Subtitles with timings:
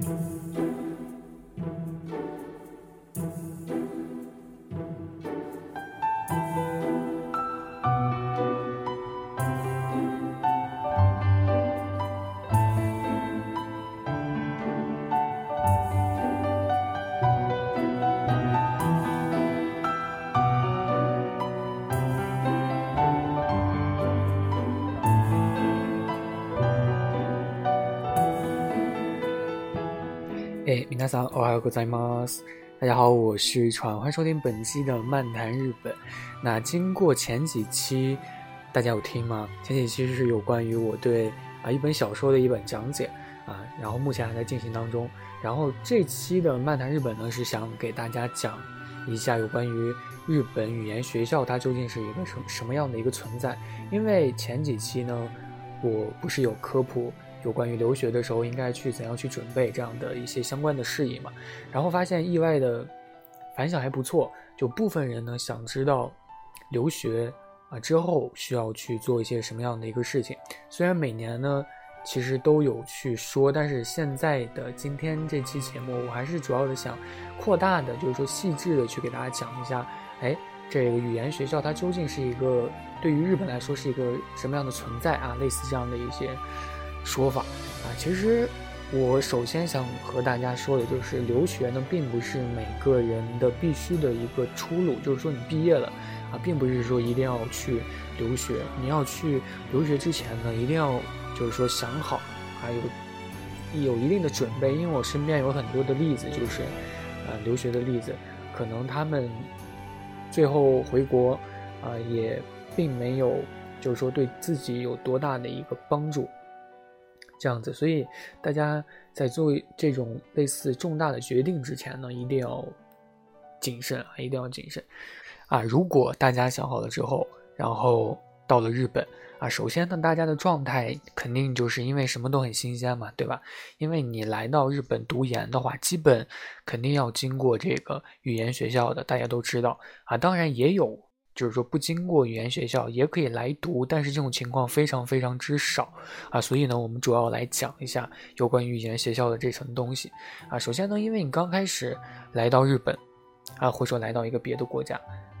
[0.00, 0.73] Música
[30.73, 32.43] 哎，皆さんおはようございます。
[32.79, 35.93] 大家好，我是川，欢迎收听本期的漫谈日本。
[36.43, 38.17] 那经过前几期，
[38.73, 39.47] 大家有听吗？
[39.63, 41.31] 前几期是有关于我对
[41.63, 43.09] 啊一本小说的一本讲解
[43.45, 45.09] 啊，然后目前还在进行当中。
[45.41, 48.57] 然后这期的漫谈日本呢，是想给大家讲
[49.07, 49.93] 一下有关于
[50.27, 53.57] 日本语言学校它究竟是一个什什么样的一个存在。
[53.91, 55.29] 因为前几期呢，
[55.81, 57.13] 我不是有科普。
[57.44, 61.30] 有关于留学的时候应该去怎样去准备这样的一些相关的事宜嘛，
[61.70, 62.86] 然后发现意外的
[63.56, 66.10] 反响还不错，就部分人呢想知道
[66.70, 67.32] 留学
[67.68, 70.36] 啊之后需要去做一些什么样的一个事情。
[70.68, 71.64] 虽然每年呢
[72.04, 76.98] 其实都有去说，但是现在的今天这期节目，我还是主要的想
[77.38, 79.86] 扩大的，就是说细致的去给大家讲一下，
[80.20, 80.36] 哎，
[80.70, 82.70] 这个语言学校它究竟是一个
[83.02, 85.36] 对于日本来说是一个什么样的存在啊？
[85.38, 86.30] 类似这样的一些。
[87.04, 88.48] 说法啊，其实
[88.92, 94.96] 我首先想和大家说的就是，留学呢并不是每个人的必须的一个出路。
[95.04, 95.86] 就是说，你毕业了
[96.32, 97.80] 啊，并不是说一定要去
[98.18, 98.54] 留学。
[98.80, 101.00] 你要去留学之前呢，一定要
[101.38, 102.20] 就是说想好，
[102.60, 102.80] 还有
[103.82, 104.74] 有一定的准备。
[104.74, 106.62] 因为我身边有很多的例子，就是
[107.28, 108.14] 呃留学的例子，
[108.56, 109.28] 可能他们
[110.30, 111.38] 最后回国
[111.82, 112.40] 啊，也
[112.76, 113.36] 并没有
[113.80, 116.28] 就是说对自己有多大的一个帮助。
[117.44, 118.06] 这样子，所以
[118.40, 122.64] 大家在做这种类似重大的决定之前呢，一定要
[123.60, 124.82] 谨慎啊，一定要谨慎
[125.48, 125.60] 啊！
[125.60, 129.06] 如果大家想好了之后，然后到了日本
[129.38, 133.42] 啊，首先呢，大家的状态肯定就是因为什么都很新鲜嘛，对吧？
[133.76, 136.26] 因为你来到日本读研的话，基本
[136.64, 140.16] 肯定要经过这个语言学校的，大家都知道啊。
[140.16, 140.98] 当然也有。
[141.34, 145.92] 就是说不经过语言学校也可以来读，但是这种情况非常非常之少
[146.30, 150.12] 啊，所以呢，我们主要来讲一下有关于语言学校的这层东西
[150.48, 150.58] 啊。
[150.58, 151.96] 首先呢，因为你刚开始
[152.32, 152.96] 来到日本
[153.58, 154.94] 啊，或者说来到一个别的国家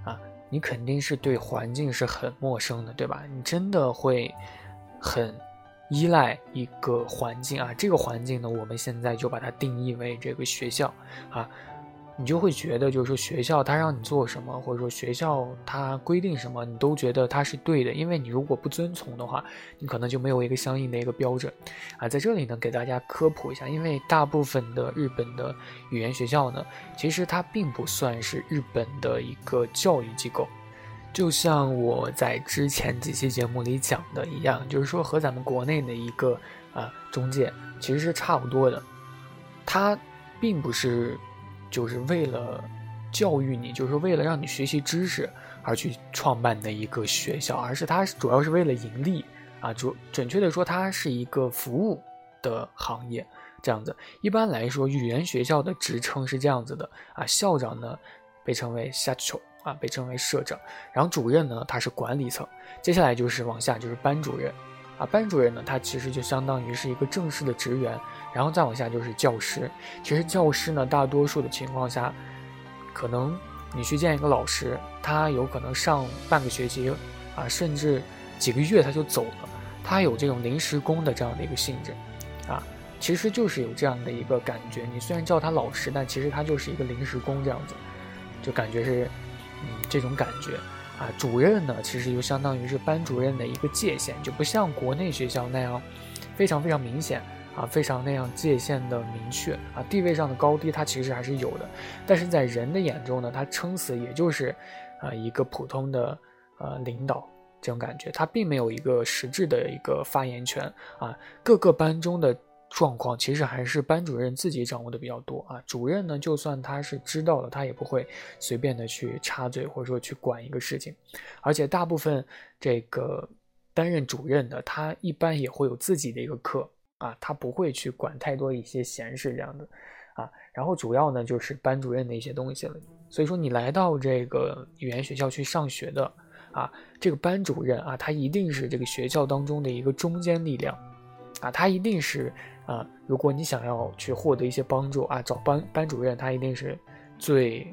[0.04, 0.18] 啊，
[0.50, 3.22] 你肯定是对环境是很陌生的，对吧？
[3.32, 4.34] 你真的会
[5.00, 5.32] 很
[5.90, 7.72] 依赖一个环境啊。
[7.74, 10.92] 这个环境呢，我们现在就把它定义为这个学校
[11.30, 11.48] 啊。
[12.16, 17.92] 你就会觉得，就是说学校它让你做什么，或者说学校它规定什么，你都觉得它是对的。
[17.92, 19.44] 因为你如果不遵从的话，
[19.80, 21.52] 你可能就没有一个相应的一个标准
[21.98, 22.08] 啊。
[22.08, 25.52] 在这里呢，给大家科普一下，因为大部分的日本的
[25.90, 26.64] 语言学校呢，
[26.96, 30.46] 其实它并不算是日本的一个教育机构。
[31.12, 36.38] 就像我在之前几期节目里讲的一样，就是说和咱们国内的一个
[36.72, 38.80] 啊中介其实是差不多的，
[39.66, 39.98] 它
[40.40, 41.18] 并不是。
[41.74, 42.62] 就是为了
[43.10, 45.28] 教育你，就是为了让你学习知识
[45.64, 49.24] 而去创办的一个学校，而是它主要是为了盈利
[49.58, 52.00] 啊，主准确的说，它是一个服务
[52.40, 53.26] 的行业。
[53.60, 57.98] 这样子，一般来说，语言学校的职称是这样子的啊，校长呢
[58.44, 60.56] 被称为社长啊，被称为社长，
[60.92, 62.46] 然后主任呢他是管理层，
[62.82, 64.54] 接下来就是往下就是班主任
[64.98, 67.98] 啊，班主任呢他其实就相当于是一个正式的职员。
[68.32, 69.70] 然后再往下就是教师，
[70.02, 72.12] 其实教师呢，大多数的情况下，
[72.92, 73.38] 可能
[73.72, 76.92] 你去见一个老师，他有可能上半个学期，
[77.36, 78.02] 啊，甚至
[78.36, 79.48] 几个月他就走了，
[79.84, 81.92] 他有这种临时工的这样的一个性质，
[82.50, 82.60] 啊，
[82.98, 84.84] 其实就是有这样的一个感觉。
[84.92, 87.74] 你虽然叫他老师，但其实他就是一个临时工这样子，
[88.42, 89.08] 就感觉是，
[89.62, 90.58] 嗯，这种感觉，
[90.98, 95.80] 啊，主任呢，其实就相当于是班主任的一个界限，就不像国内学校那样，
[96.36, 97.22] 非常非常明显。
[97.56, 101.70] 啊，非常那样界限的明确啊，地位上的高低，它其实还是有的，
[102.04, 104.52] 但是在人的眼中呢，他撑死也就是，
[105.00, 106.18] 啊，一个普通的
[106.58, 107.24] 呃领导
[107.62, 110.64] 这种感觉，他并没有一个实质的一个发言权
[110.98, 111.16] 啊。
[111.44, 112.36] 各个班中的
[112.74, 115.62] 状况，其实还是班主任自己掌握的比较多啊。
[115.66, 118.06] 主任呢，就算他是知道了，他也不会
[118.40, 120.94] 随便的去插嘴或者说去管一个事情，
[121.40, 122.24] 而且大部分
[122.58, 123.28] 这个
[123.72, 126.68] 担任主任的，他一般也会有自己的一个课。
[126.98, 129.68] 啊，他不会去管太多一些闲事这样的，
[130.14, 132.74] 啊，然后主要呢就是班主任的一些东西了。
[133.10, 136.10] 所以说你来到这个语言学校去上学的，
[136.52, 140.74] 啊，这个班主任啊，他一定是这个学校当中的一个中坚力量，
[141.44, 142.32] 啊，他一定是
[142.64, 146.78] 啊，如果你想要去获得一些帮助啊，找班班主任，他一定是
[147.18, 147.66] 最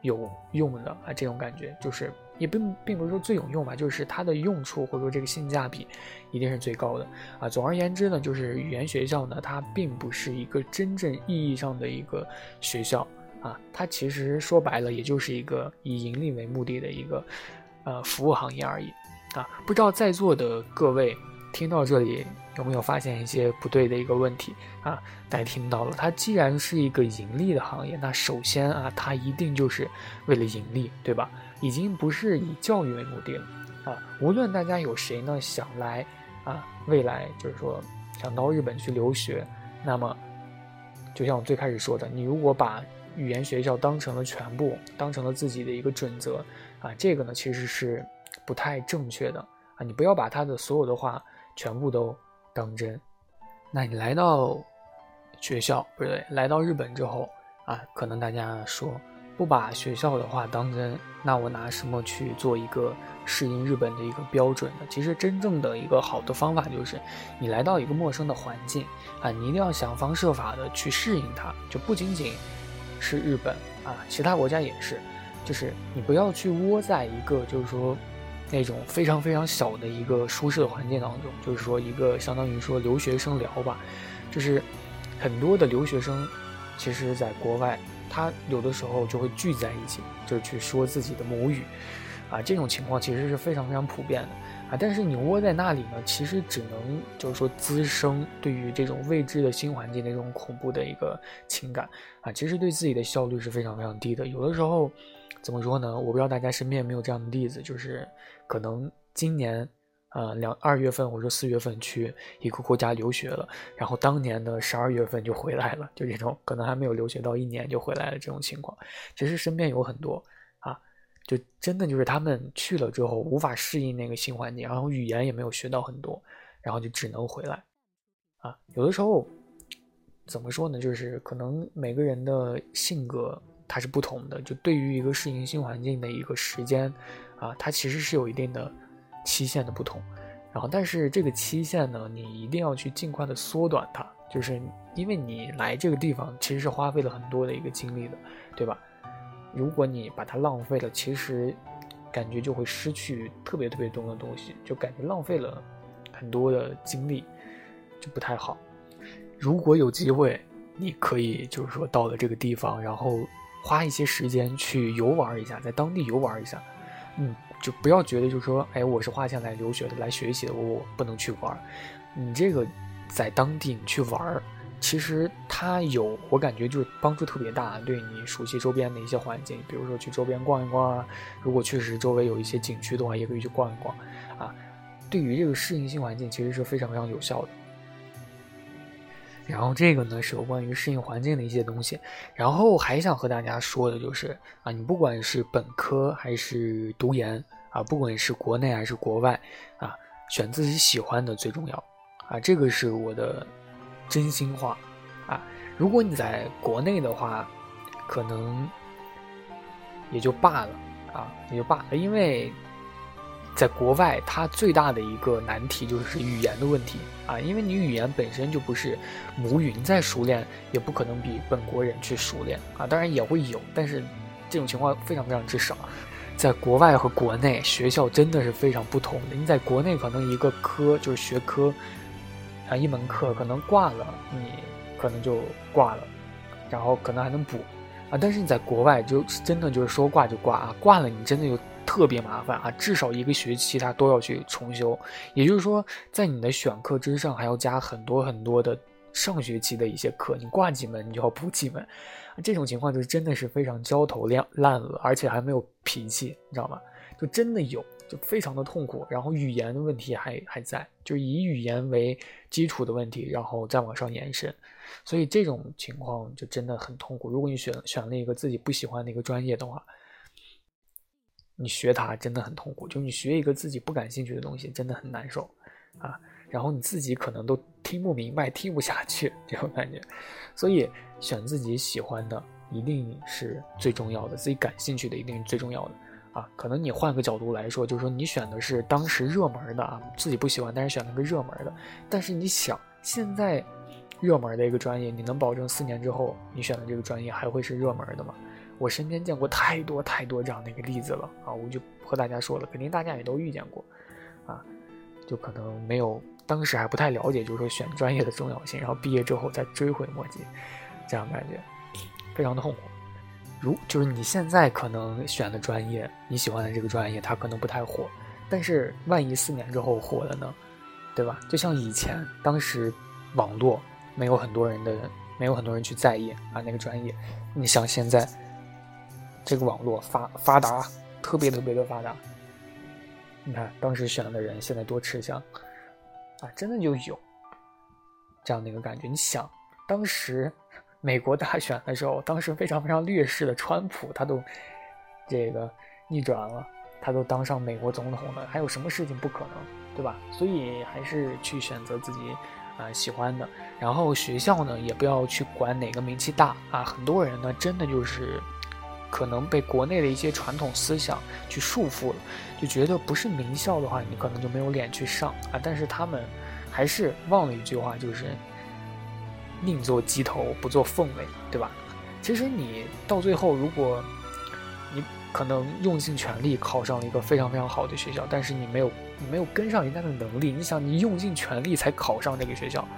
[0.00, 5.86] 有用的啊，这种感觉就是也并并不是说最有用吧，就是它的用处或者说这个性价比
[6.32, 7.06] 一定是最高的
[7.38, 7.48] 啊。
[7.48, 12.26] 总而言之呢，就是语言学校呢，它并不是一个真正意义上的一个
[12.60, 13.06] 学校
[13.40, 17.24] 啊，它其实说白了，也就是一个以盈利为目的的一个
[17.84, 18.92] 呃服务行业而已
[19.34, 19.48] 啊。
[19.64, 21.16] 不知道在座的各位。
[21.54, 22.24] 听到这里
[22.58, 25.02] 有没有发现一些不对的一个问题啊？
[25.30, 29.88] 大家听到了，它既然是一个盈利的行业，那首先啊，它一定就是
[30.26, 31.30] 为了盈利，对吧？
[31.62, 33.46] 已经不是以教育为目的了
[33.84, 33.98] 啊。
[34.20, 36.04] 无论大家有谁呢想来
[36.44, 37.82] 啊，未来就是说
[38.20, 39.46] 想到日本去留学，
[39.82, 40.14] 那么
[41.14, 42.84] 就像我最开始说的，你如果把
[43.16, 46.44] 语言学校当成了全部，当成了自己的一个准则
[46.80, 48.04] 啊，这个呢其实是
[48.44, 49.40] 不太正确的
[49.76, 49.84] 啊。
[49.84, 51.22] 你不要把他的所有的话。
[51.54, 52.16] 全部都
[52.54, 53.00] 当真，
[53.70, 54.58] 那你来到
[55.40, 57.28] 学校不对，来到日本之后
[57.64, 58.92] 啊，可能大家说
[59.36, 62.94] 不把学校的话当真，那我拿什么去做一个
[63.24, 64.86] 适应日本的一个标准呢？
[64.90, 67.00] 其实真正的一个好的方法就是，
[67.38, 68.86] 你来到一个陌生的环境
[69.22, 72.34] 啊，你一定要想方设法的去适应它，就不仅仅
[73.00, 73.54] 是日本
[73.84, 75.00] 啊，其他国家也是，
[75.44, 77.96] 就是你不要去窝在一个就是说。
[78.52, 83.80] 那种非常非常小的一个舒适的环境当中，就是说一个相当于说留学生聊吧，
[84.30, 84.62] 就是
[85.18, 86.28] 很多的留学生，
[86.76, 91.62] 其实在国外，他有的时候就会聚在一起，就是去说自己的母语，
[92.30, 94.28] 啊，这种情况其实是非常非常普遍的
[94.70, 94.76] 啊。
[94.78, 101.18] 但是你窝在那里呢，其实只能就是说滋生对于这种未知的新环境那种恐怖的一个
[101.48, 101.88] 情感
[102.20, 104.26] 啊，其实对自己的效率是非常非常低的。
[104.26, 104.92] 有的时候。
[105.42, 105.98] 怎么说呢？
[105.98, 108.08] 我不知道大家身边有没有这样的例子，就是
[108.46, 109.68] 可能今年，
[110.10, 118.78] 呃，两二月份或者说四月份去一个国家留学了，然后当年的十二月份就回来了，就这种可能还没有留学到一年就回来了这种情况，
[119.16, 120.22] 其实身边有很多
[120.60, 120.78] 啊，
[121.26, 126.22] 就真的就是他们去了之后无法适应那个新环境，然后语言也没有学到很多，
[126.62, 127.64] 然后就只能回来，
[128.38, 129.26] 啊，有的时候
[130.24, 130.78] 怎么说呢？
[130.78, 133.42] 就是可能每个人的性格。
[133.74, 136.92] 它是不同的，就对于一个适应新环境的一个时间，
[137.38, 138.70] 啊，它其实是有一定的
[139.24, 139.98] 期限的不同。
[140.52, 144.60] 然后，但是这个期限呢，你一定要去尽快的缩短它，就是
[144.94, 148.18] 因为你来这个地方其实是花费了很多的一个精力的，
[148.54, 148.78] 对吧？
[149.54, 151.56] 如果你把它浪费了，其实
[152.12, 155.62] 感觉就会失去特别特别多的东西，就感觉浪费了
[156.12, 157.24] 很多的精力，
[158.02, 158.58] 就不太好。
[159.38, 160.38] 如果有机会，
[160.76, 163.18] 你可以就是说到了这个地方，然后。
[163.62, 166.60] 花一些时间去游玩一下，在当地游玩一下，
[167.16, 171.56] 嗯，就不要觉得就是说，哎，我是花钱来留学的，来学习的，我不能去玩。
[172.14, 172.66] 你这个
[173.08, 174.42] 在当地你去玩，
[174.80, 181.06] 其实它有，我感觉就是帮助特别大，对你熟悉周边的一些环境，比如说去周边逛一逛啊。
[181.40, 183.96] 如果确实周围有一些景区的话，也可以去逛一逛，
[184.38, 184.52] 啊，
[185.08, 187.48] 对于这个适应性环境其实是非常非常有效的。
[189.46, 191.98] 然后这个呢是有关于适应环境的一些东西，
[192.34, 199.38] 然后还想和大家说的就是啊，你不管是本科还是读研啊，不管是国内还是国外
[199.78, 199.94] 啊，
[200.28, 201.84] 选自己喜欢的最重要
[202.28, 203.46] 啊，这个是我的
[204.08, 204.78] 真心话
[205.26, 205.42] 啊。
[205.76, 207.48] 如果你在国内的话，
[208.06, 208.68] 可能
[210.10, 210.70] 也就罢了
[211.12, 212.52] 啊，也就罢了，因为。
[213.54, 218.98] 在国外，它最大的一个难题就是语言的问题啊，因为你语言本身就不是
[219.36, 222.86] 母语，你再熟练也不可能比本国人去熟练啊。
[222.86, 224.02] 当然也会有，但是
[224.48, 225.76] 这种情况非常非常之少。
[226.34, 229.36] 在国外和国内，学校真的是非常不同的。
[229.36, 231.72] 你在国内可能一个科就是学科
[232.70, 234.46] 啊，一门课可能挂了，你
[234.98, 235.40] 可能就
[235.74, 236.02] 挂了，
[236.70, 237.58] 然后可能还能补
[238.10, 238.18] 啊。
[238.18, 241.62] 但是你在国外就真的就是说挂就挂啊，挂了你真的就。
[241.92, 244.98] 特别麻烦啊，至少一个学期他都要去重修，
[245.34, 248.78] 也就是说，在你的选课之上还要加很多很多的
[249.12, 251.86] 上学期的一些课，你挂几门你就要补几门，
[252.42, 256.80] 这种情况就真的是非常焦头烂烂额，而且还没有脾气，你知道吗？
[257.20, 259.06] 就真的有，就非常的痛苦。
[259.10, 262.18] 然后语言的问题还还在，就是以语言为
[262.48, 264.54] 基础的问题，然后再往上延伸，
[265.04, 267.28] 所以这种情况就真的很痛苦。
[267.28, 269.84] 如果你选选了一个自己不喜欢的一个专业的话。
[271.62, 275.48] 你学它真的很痛苦，就是你学一个自己不感兴趣的东西，真的很难受，
[275.98, 280.00] 啊，然后你自己可能都听不明白、听不下去 这种感觉，
[280.56, 280.90] 所以
[281.20, 282.42] 选自己喜欢的
[282.72, 285.92] 一定是最重要的，自己感兴趣的一定是最重要的，
[286.32, 291.72] 啊，可能你换个角度来说，就是说你选的是当时热门的啊，自己不喜欢，但是选了个热门的，
[292.10, 293.64] 但是你想现在
[294.20, 298.34] 热门的一个专业，你能保证四年之后你选的这个专业还会是热门的吗？
[298.82, 303.84] 我身边见过太多太多这样的一个例子了啊，我就不和大家说了，肯定大家也都遇见过，
[304.44, 304.60] 啊，
[305.24, 310.40] 就可能没有当时还不太了解，就是说选专业的重要性，然后毕业之后再追悔莫及，
[311.08, 311.60] 这样感觉
[312.34, 312.78] 非常的痛苦。
[313.60, 318.10] 如就是你现在可能选的专业，你喜欢的这个专业，它可能不太火，
[318.50, 320.52] 但是万一四年之后火了呢，
[321.14, 321.38] 对吧？
[321.48, 322.92] 就像以前当时
[323.36, 323.80] 网络
[324.16, 325.08] 没有很多人的，
[325.38, 327.14] 没有很多人去在意啊那个专业，
[327.54, 328.28] 你像现在。
[329.44, 330.86] 这个网络发发达，
[331.20, 332.14] 特别特别的发达。
[333.44, 335.42] 你看当时选的人现在多吃香
[336.40, 336.48] 啊！
[336.54, 337.18] 真的就有
[338.44, 339.08] 这样的一个感觉。
[339.08, 339.50] 你想，
[339.88, 340.50] 当时
[341.00, 344.40] 美国大选的时候，当时非常非常劣势的川普，他都
[345.26, 345.68] 这个
[346.08, 346.64] 逆转了，
[347.00, 349.50] 他都当上美国总统了，还有什么事情不可能，
[349.96, 350.16] 对吧？
[350.30, 352.20] 所以还是去选择自己
[352.78, 353.48] 啊喜欢的。
[353.80, 356.84] 然后学校呢，也不要去管哪个名气大啊。
[356.84, 358.40] 很多人呢，真的就是。
[359.12, 362.16] 可能被国内的一些传统思想去束缚了，
[362.58, 365.60] 就觉得不是名校的话，你可能就没有脸去上啊。
[365.62, 366.24] 但是他们
[366.70, 368.34] 还是忘了一句话，就是
[369.60, 371.70] 宁做鸡头不做凤尾，对吧？
[372.22, 374.02] 其实你到最后，如果
[374.94, 382.88] 你可能用尽全力考上了一个非常非常好的学校，但是你没有你没有跟上人家的能力，你想你用尽全力才考上这个学校。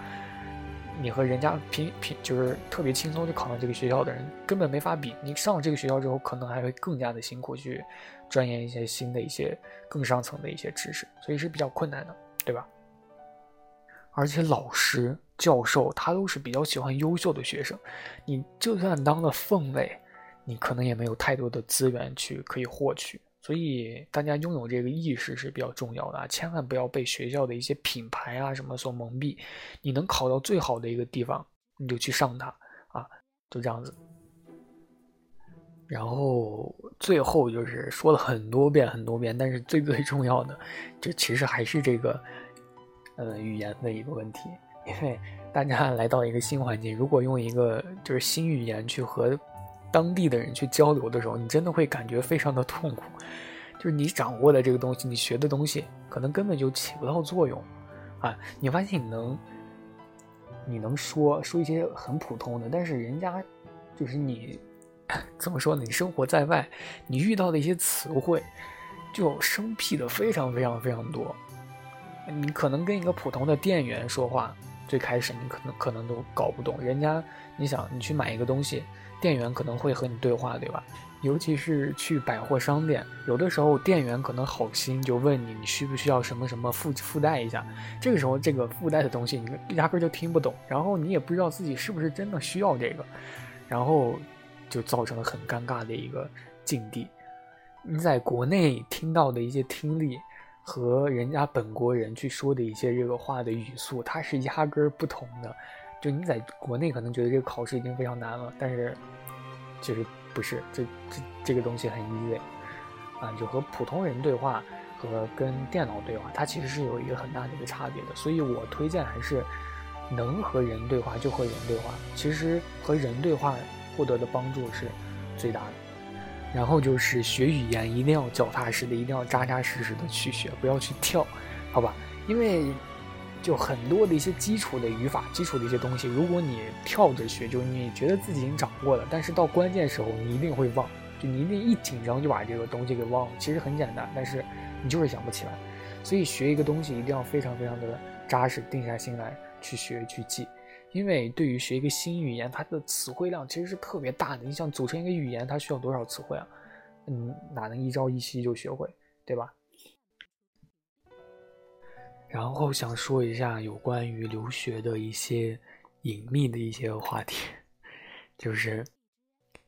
[1.00, 5.14] 你和人家平平就是特别轻松就考上这个学校的人根本没法比。
[5.22, 7.84] 你上了这个学校之后，可能还会更加的辛苦去
[8.30, 9.58] 钻研一些新的一些
[9.88, 12.66] 更上层的一些知识，所以是比较困难的，对吧？
[14.12, 17.76] 而且老师教授他都是比较喜欢优秀的学生，
[18.24, 19.90] 你就算当了凤尾，
[20.44, 23.20] 你可能也没有太多的资源去可以获取。
[23.44, 29.36] 所以大家拥有这个意识是比较重要的啊，千万不要被学校的一些品牌啊什么所蒙蔽。
[29.82, 31.46] 你能考到最好的一个地方，
[31.76, 32.46] 你就去上它
[32.88, 33.06] 啊，
[33.50, 33.94] 就这样子。
[35.86, 40.58] 然后最后就是说了很多遍很多遍，但是最 最重要的，
[40.98, 42.18] 这其实还是这个，
[43.18, 44.48] 呃，语言的一个问题。
[44.86, 45.20] 因为
[45.52, 49.38] 大家来到一个新环境，如果用一个就是新语言去和。
[49.94, 53.04] 当地的人去交流的时候，你真的会感觉非常的痛苦，
[53.78, 57.62] 就是你掌握的这个东西，你学的东西，可能根本就起不到作用，
[58.18, 59.38] 啊，你发现你能，
[60.66, 63.40] 你能说说一些很普通的，但是人家，
[63.94, 64.58] 就是你，
[65.38, 65.84] 怎么说呢？
[65.86, 66.68] 你生活在外，
[67.06, 68.42] 你遇到的一些词汇，
[69.12, 71.32] 就生僻的非常非常非常多，
[72.26, 74.56] 你可能跟一个普通的店员说话，
[74.88, 77.22] 最开始你可能可能都搞不懂，人家，
[77.56, 78.82] 你想你去买一个东西。
[79.21, 80.83] 店员可能会和你对话，对吧？
[81.23, 87.66] 尤其是去百货商店，有的时候店员可能好心就问你，你需不需要什么什么附附带一下？
[87.99, 93.02] 这个时候这个附带的东西你压根就听不懂，然后你也不知道自己是不是真的需要这个，
[93.66, 94.16] 然后
[94.68, 96.28] 就造成了很尴尬的一个
[96.62, 97.09] 境地。
[97.83, 100.18] 你在国内听到的一些听力
[100.62, 105.56] 和人家本国人去说的一些这个话的语速，它是压根儿不同的。
[106.04, 108.94] 就你在国内可能觉得这个考试已经非常难了，但是
[109.80, 112.38] 其实不是，这这这个东西很 easy
[113.23, 114.62] 啊，就和普通人对话
[114.99, 118.08] 和跟电脑对话，它其实是有一个很大的一个差别的。
[118.14, 119.42] 所以我推荐还是
[120.11, 123.54] 能和人对话就和人对话，其实和人对话
[123.96, 124.88] 获得的帮助是
[125.38, 125.73] 最大的。
[126.54, 131.26] 然后就是学语言一定要脚踏实地，一定要扎扎实实的去学，不要去跳，
[131.73, 131.94] 好吧？
[132.28, 132.66] 因为。
[133.44, 140.88] 就很多的一些基础的语法、基础的一些东西，如果你跳着学，就你觉得自己已经掌握了，但是到关键时候你一定会忘，
[141.20, 143.32] 就你一定一紧张就把这个东西给忘了。
[143.38, 144.42] 其实很简单，但是
[144.82, 145.52] 你就是想不起来。
[146.02, 150.48] 所以学一个东西一定要非常非常的扎实，定下心来去学去记。
[150.92, 154.44] 因为对于学一个新语言，它的词汇量其实是特别大的。
[154.44, 156.46] 你想组成一个语言，它需要多少词汇啊？
[157.08, 158.88] 嗯，哪能一朝一夕就学会，
[159.24, 159.52] 对吧？
[162.34, 165.56] 然后想说一下有关于留学的一些
[166.02, 167.36] 隐秘的一些话题，
[168.36, 168.84] 就是，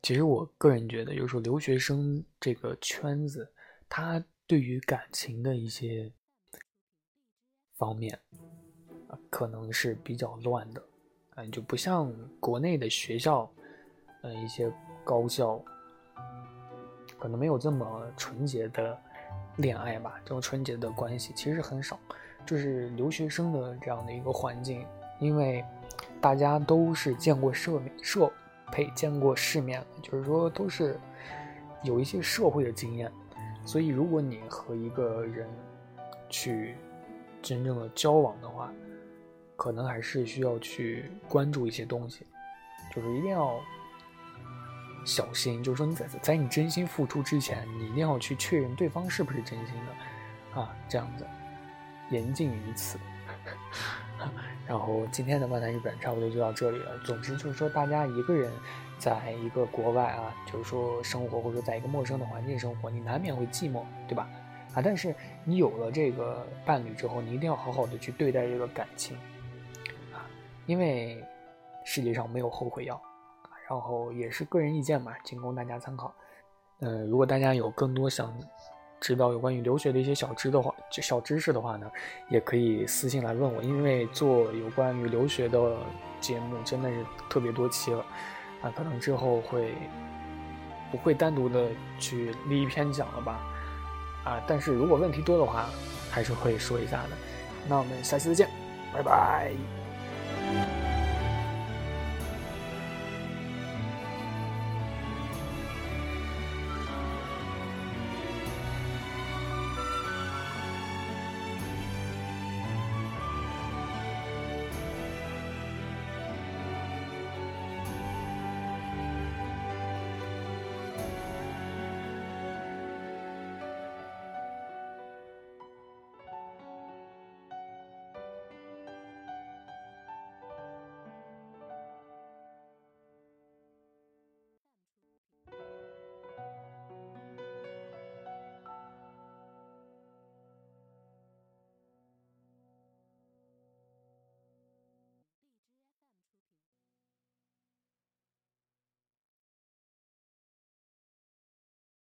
[0.02, 3.49] 其实我个人觉得，有时候留学生这个圈子，
[3.88, 6.12] 他对于感情的一些
[7.76, 8.18] 方面，
[9.30, 10.85] 可能是比较乱的，
[11.37, 13.49] 嗯，就不像国内的学校，
[14.25, 14.68] 呃，一些
[15.04, 15.64] 高校，
[17.16, 19.00] 可能没有这么纯洁的
[19.58, 21.96] 恋爱吧，这种纯洁的关系其实很少。
[22.47, 24.87] 就是留学生的这样的一个环境，
[25.19, 25.65] 因为
[26.21, 28.33] 大家都是见过社面社
[28.73, 30.99] 配见过世面的，就是说都是
[31.83, 33.12] 有一些社会的经验，
[33.65, 35.49] 所以如果你和一个人
[36.29, 36.75] 去
[37.43, 38.73] 真正的交往的话，
[39.57, 42.26] 可能还是需要去关注一些东西，
[42.95, 43.55] 就是一定要
[45.05, 45.62] 小心。
[45.62, 51.25] 就是说你在在你真心付出之前，你一定要去确认对方是不是真心的啊，这样子，
[52.11, 52.99] 言尽于此。
[54.67, 56.99] 然后今天的漫谈日本差不多就到这里了。
[57.05, 58.51] 总之就是说，大家一个人
[58.99, 64.29] 在一个国外啊，就是说生活或者说在一个陌生的环境生活，你难免会寂寞，对吧？
[64.75, 69.17] 啊，但是你有了这个伴侣之后，你一定要好好的去对待这个感情
[70.13, 70.27] 啊，
[70.67, 71.23] 因为
[71.85, 73.01] 世界上没有后悔药。
[73.69, 76.15] 然后也是个人意见嘛，仅供大家参考。
[76.81, 78.37] 呃，如果大家有更多想。
[79.00, 81.91] 知道有关于留学的一些小知的话，就小知识的话呢，
[82.29, 85.76] 也可以私信来问我，因为做有关于留学的
[86.21, 88.05] 节目真的是特别多期了，
[88.62, 89.75] 啊，可能之后会
[90.91, 93.41] 不会单独的去立一篇讲了吧，
[94.25, 95.69] 啊，但是如果问题多的话，
[96.11, 97.11] 还是会说一下的。
[97.69, 98.49] 那我们下期再见，
[98.95, 99.86] 拜拜。